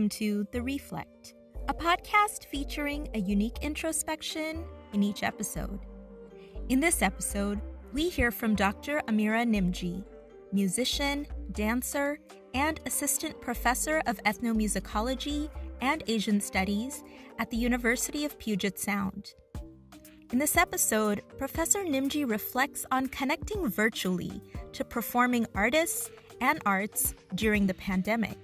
[0.00, 1.34] welcome to The Reflect,
[1.68, 4.64] a podcast featuring a unique introspection
[4.94, 5.78] in each episode.
[6.70, 7.60] In this episode,
[7.92, 9.02] we hear from Dr.
[9.08, 10.02] Ameera Nimjee,
[10.52, 12.18] musician, dancer,
[12.54, 15.50] and assistant professor of ethnomusicology
[15.82, 17.04] and Asian studies
[17.38, 19.34] at the University of Puget Sound.
[20.32, 24.40] In this episode, Professor Nimjee reflects on connecting virtually
[24.72, 28.38] to performing artists and arts during the pandemic.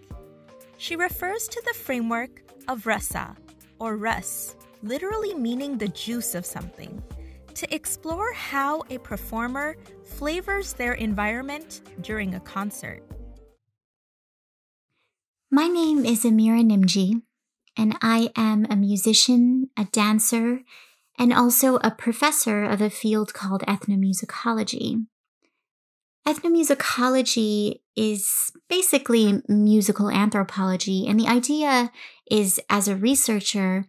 [0.78, 3.34] She refers to the framework of rasa,
[3.78, 7.02] or rass, literally meaning the juice of something,
[7.54, 13.02] to explore how a performer flavors their environment during a concert.
[15.50, 17.22] My name is Ameera Nimjee,
[17.78, 20.60] and I am a musician, a dancer,
[21.18, 25.06] and also a professor of a field called ethnomusicology.
[26.26, 31.92] Ethnomusicology is basically musical anthropology, and the idea
[32.28, 33.86] is as a researcher,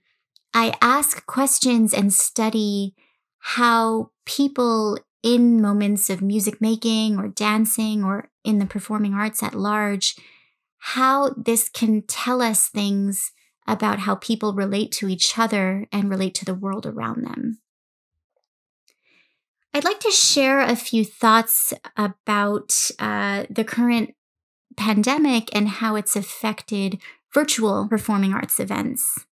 [0.54, 2.94] I ask questions and study
[3.40, 9.56] how people in moments of music making or dancing or in the performing arts at
[9.56, 10.16] large,
[10.78, 13.32] how this can tell us things
[13.66, 17.60] about how people relate to each other and relate to the world around them.
[19.78, 24.16] I'd like to share a few thoughts about uh, the current
[24.76, 27.00] pandemic and how it's affected
[27.32, 29.28] virtual performing arts events.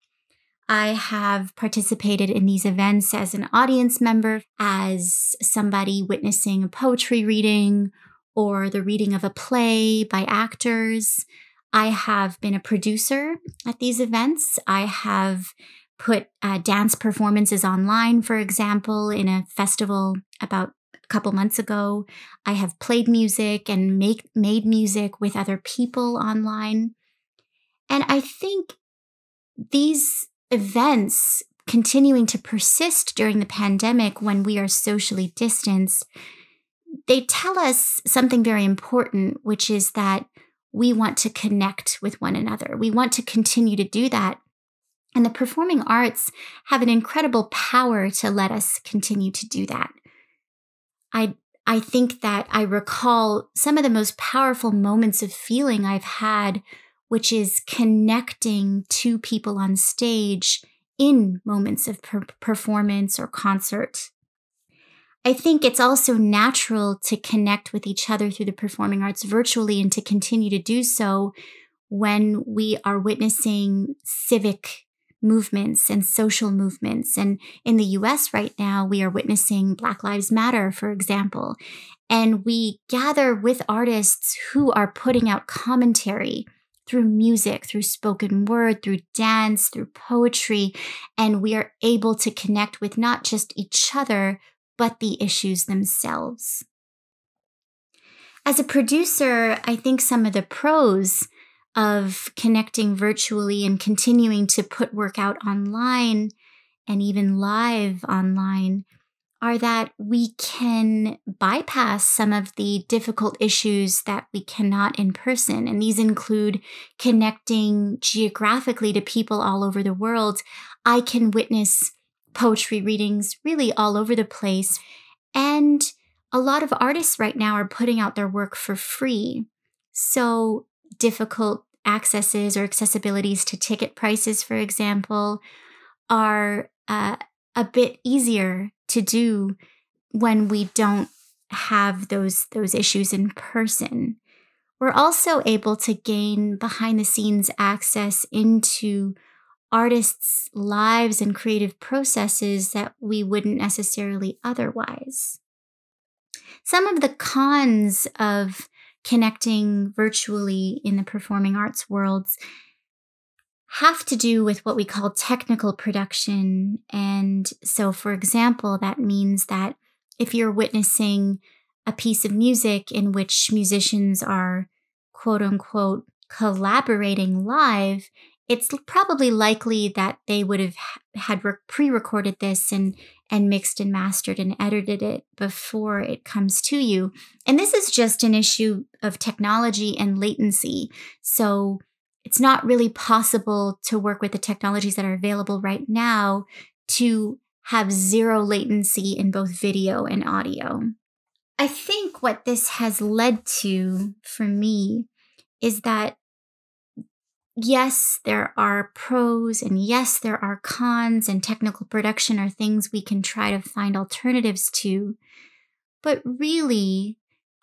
[0.68, 7.24] I have participated in these events as an audience member, as somebody witnessing a poetry
[7.24, 7.92] reading
[8.36, 11.26] or the reading of a play by actors.
[11.72, 13.36] I have been a producer
[13.66, 14.60] at these events.
[14.68, 15.54] I have
[16.04, 22.06] put uh, dance performances online, for example, in a festival about a couple months ago.
[22.46, 26.96] I have played music and make, made music with other people online.
[27.90, 28.74] And I think
[29.72, 36.06] these events continuing to persist during the pandemic when we are socially distanced,
[37.08, 40.26] they tell us something very important, which is that
[40.74, 42.76] we want to connect with one another.
[42.78, 44.40] We want to continue to do that.
[45.16, 46.32] And the performing arts
[46.66, 49.92] have an incredible power to let us continue to do that.
[51.14, 51.36] I,
[51.68, 56.64] I think that I recall some of the most powerful moments of feeling I've had,
[57.10, 60.64] which is connecting to people on stage
[60.98, 64.10] in moments of per- performance or concert.
[65.26, 69.82] I think it's also natural to connect with each other through the performing arts virtually
[69.82, 71.34] and to continue to do so
[71.88, 74.86] when we are witnessing civic
[75.24, 77.18] movements and social movements.
[77.18, 81.56] And in the US right now, we are witnessing Black Lives Matter, for example.
[82.10, 86.46] And we gather with artists who are putting out commentary
[86.86, 90.74] through music, through spoken word, through dance, through poetry.
[91.18, 94.42] And we are able to connect with not just each other,
[94.78, 96.66] but the issues themselves.
[98.46, 101.30] As a producer, I think some of the pros
[101.76, 106.30] of connecting virtually and continuing to put work out online
[106.88, 108.86] and even live online
[109.44, 115.68] are that we can bypass some of the difficult issues that we cannot in person.
[115.68, 116.62] And these include
[116.98, 120.42] connecting geographically to people all over the world.
[120.86, 121.92] I can witness
[122.34, 124.80] poetry readings really all over the place.
[125.36, 125.92] And
[126.32, 129.46] a lot of artists right now are putting out their work for free.
[129.92, 130.68] So
[130.98, 135.42] difficult accesses or accessibilities to ticket prices, for example,
[136.10, 137.18] are uh,
[137.56, 139.56] a bit easier to do
[140.12, 141.10] when we don't
[141.50, 144.18] have those those issues in person.
[144.80, 149.16] We're also able to gain behind the scenes access into
[149.72, 155.40] artists' lives and creative processes that we wouldn't necessarily otherwise.
[156.64, 158.70] Some of the cons of
[159.04, 162.38] connecting virtually in the performing arts worlds
[163.80, 166.78] have to do with what we call technical production.
[166.92, 169.76] And so, for example, that means that
[170.20, 171.40] if you're witnessing
[171.88, 174.70] a piece of music in which musicians are
[175.12, 178.10] quote unquote collaborating live,
[178.48, 180.76] it's probably likely that they would have
[181.16, 182.96] had pre-recorded this and
[183.34, 187.12] and mixed and mastered and edited it before it comes to you.
[187.48, 190.92] And this is just an issue of technology and latency.
[191.24, 191.80] So
[192.24, 196.46] it's not really possible to work with the technologies that are available right now
[196.90, 200.92] to have zero latency in both video and audio.
[201.58, 205.06] I think what this has led to for me
[205.60, 206.18] is that
[207.56, 213.02] yes, there are pros and yes, there are cons, and technical production are things we
[213.02, 215.18] can try to find alternatives to.
[216.02, 217.18] But really,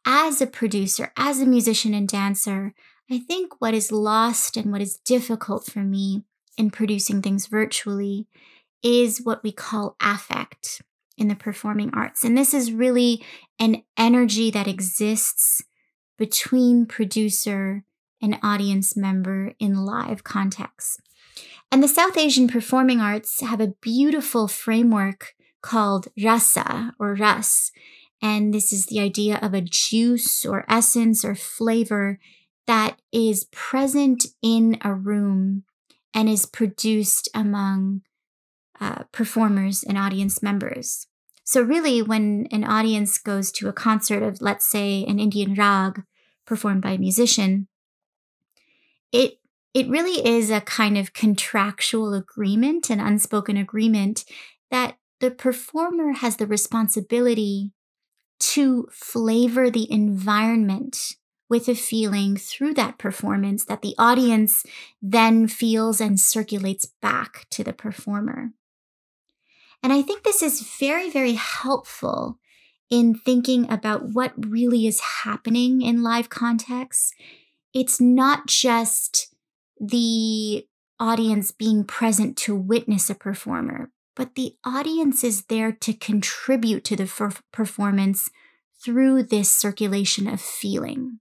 [0.06, 2.74] as a producer, as a musician and dancer,
[3.10, 6.22] I think what is lost and what is difficult for me
[6.56, 8.26] in producing things virtually
[8.82, 10.82] is what we call affect
[11.18, 12.24] in the performing arts.
[12.24, 13.24] And this is really
[13.58, 15.62] an energy that exists
[16.16, 17.84] between producer
[18.20, 21.00] and audience member in live context.
[21.72, 27.70] And the South Asian performing arts have a beautiful framework called rasa or ras.
[28.22, 32.18] And this is the idea of a juice or essence or flavor
[32.66, 35.64] that is present in a room
[36.12, 38.02] and is produced among
[38.80, 41.06] uh, performers and audience members.
[41.44, 46.04] So, really, when an audience goes to a concert of, let's say, an Indian rag
[46.46, 47.66] performed by a musician,
[49.12, 49.38] it
[49.72, 54.24] it really is a kind of contractual agreement, an unspoken agreement
[54.70, 57.72] that the performer has the responsibility
[58.40, 61.14] to flavor the environment
[61.48, 64.64] with a feeling through that performance that the audience
[65.02, 68.52] then feels and circulates back to the performer.
[69.82, 72.38] And I think this is very, very helpful
[72.88, 77.12] in thinking about what really is happening in live contexts.
[77.72, 79.34] It's not just
[79.80, 80.66] the
[80.98, 86.96] audience being present to witness a performer, but the audience is there to contribute to
[86.96, 88.28] the performance
[88.82, 91.20] through this circulation of feeling.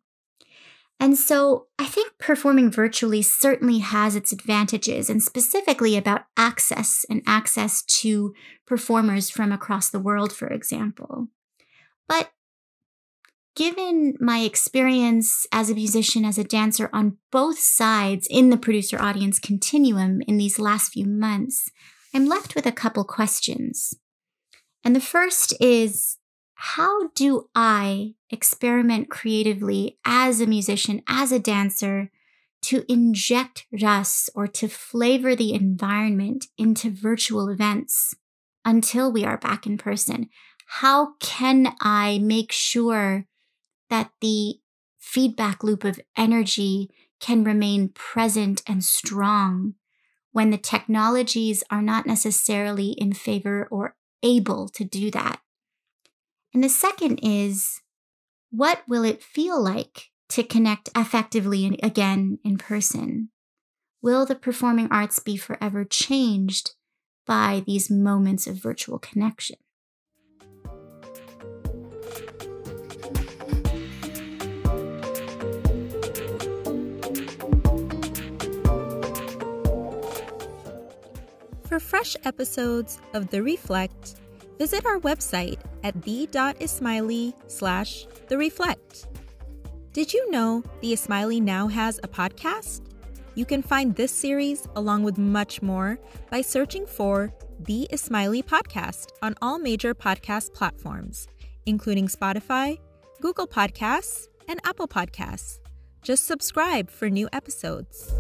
[0.99, 7.21] And so I think performing virtually certainly has its advantages, and specifically about access and
[7.25, 8.33] access to
[8.67, 11.29] performers from across the world, for example.
[12.07, 12.31] But
[13.59, 18.97] given my experience as a musician, as a dancer on both sides in the producer
[18.97, 21.69] audience continuum in these last few months,
[22.15, 23.93] I'm left with a couple questions.
[24.85, 26.19] And the first is
[26.53, 32.11] how do I experiment creatively as a musician, as a dancer,
[32.61, 38.13] to inject ras or to flavor the environment into virtual events
[38.63, 40.29] until we are back in person?
[40.65, 43.25] How can I make sure
[43.89, 44.59] that the
[44.97, 46.89] feedback loop of energy
[47.19, 49.75] can remain present and strong
[50.31, 55.41] when the technologies are not necessarily in favor or able to do that?
[56.53, 57.81] And the second is
[58.51, 63.29] what will it feel like to connect effectively again in person?
[64.01, 66.71] Will the performing arts be forever changed
[67.25, 69.57] by these moments of virtual connection?
[81.99, 84.15] Fresh episodes of The Reflect,
[84.57, 89.07] visit our website at the.ismaili slash the reflect.
[89.91, 92.83] Did you know the Ismaili now has a podcast?
[93.35, 95.99] You can find this series along with much more
[96.31, 101.27] by searching for the Ismaili podcast on all major podcast platforms,
[101.65, 102.79] including Spotify,
[103.19, 105.59] Google Podcasts, and Apple Podcasts.
[106.01, 108.13] Just subscribe for new episodes.